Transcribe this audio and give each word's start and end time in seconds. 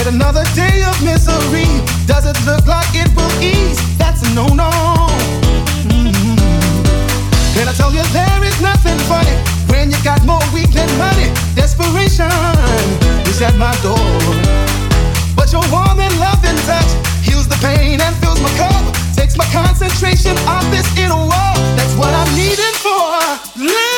Yet 0.00 0.14
another 0.14 0.44
day 0.56 0.80
of 0.88 0.96
misery. 1.04 1.68
Does 2.06 2.24
it 2.24 2.32
look 2.48 2.64
like 2.64 2.88
it 2.96 3.12
will 3.14 3.28
ease? 3.36 3.76
That's 3.98 4.24
a 4.24 4.32
no 4.32 4.46
no. 4.48 4.70
Mm-hmm. 5.92 6.40
Can 7.52 7.68
I 7.68 7.74
tell 7.76 7.92
you 7.92 8.00
there 8.08 8.40
is 8.42 8.58
nothing 8.62 8.96
funny 9.12 9.36
when 9.68 9.90
you 9.90 10.00
got 10.02 10.24
more 10.24 10.40
week 10.56 10.72
than 10.72 10.88
money? 10.96 11.28
Desperation 11.54 12.32
is 13.28 13.42
at 13.42 13.52
my 13.60 13.76
door. 13.84 14.00
But 15.36 15.52
your 15.52 15.68
warm 15.68 16.00
and 16.00 16.16
loving 16.16 16.56
touch 16.64 16.88
heals 17.20 17.46
the 17.46 17.60
pain 17.60 18.00
and 18.00 18.16
fills 18.24 18.40
my 18.40 18.48
cup. 18.56 18.80
Takes 19.12 19.36
my 19.36 19.44
concentration 19.52 20.32
off 20.48 20.64
this 20.72 20.88
inner 20.96 21.12
world. 21.12 21.60
That's 21.76 21.92
what 22.00 22.14
I'm 22.16 22.32
needing 22.40 22.76
for. 22.80 23.89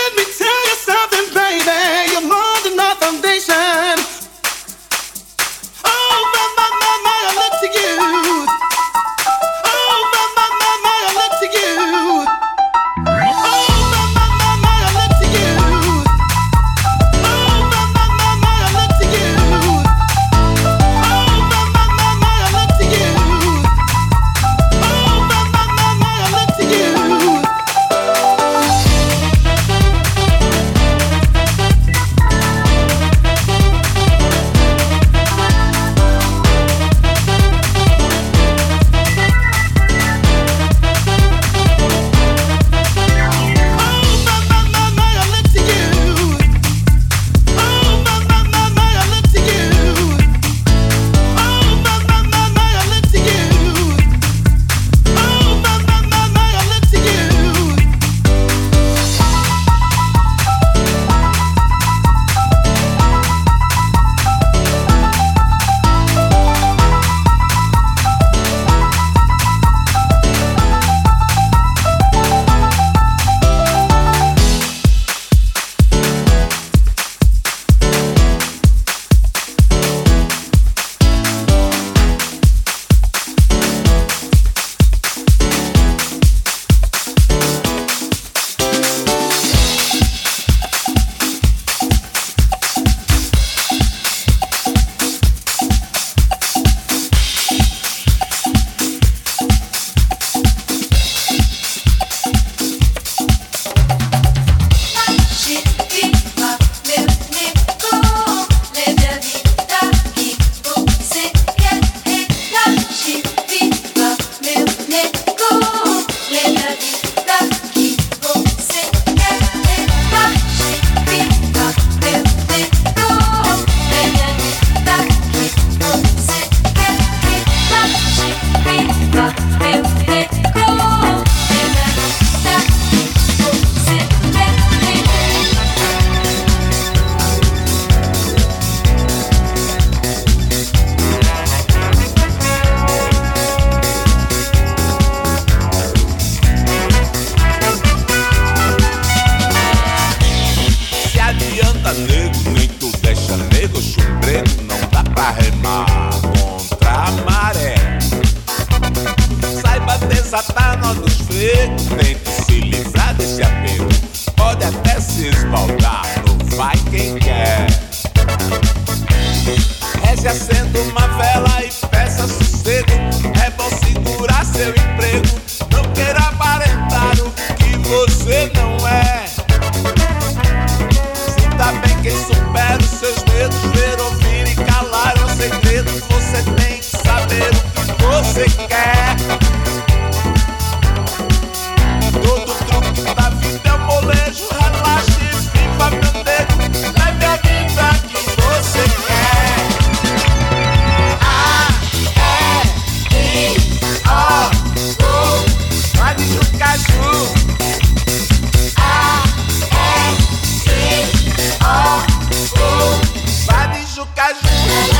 caju, 214.04 214.40
caju. 214.42 214.91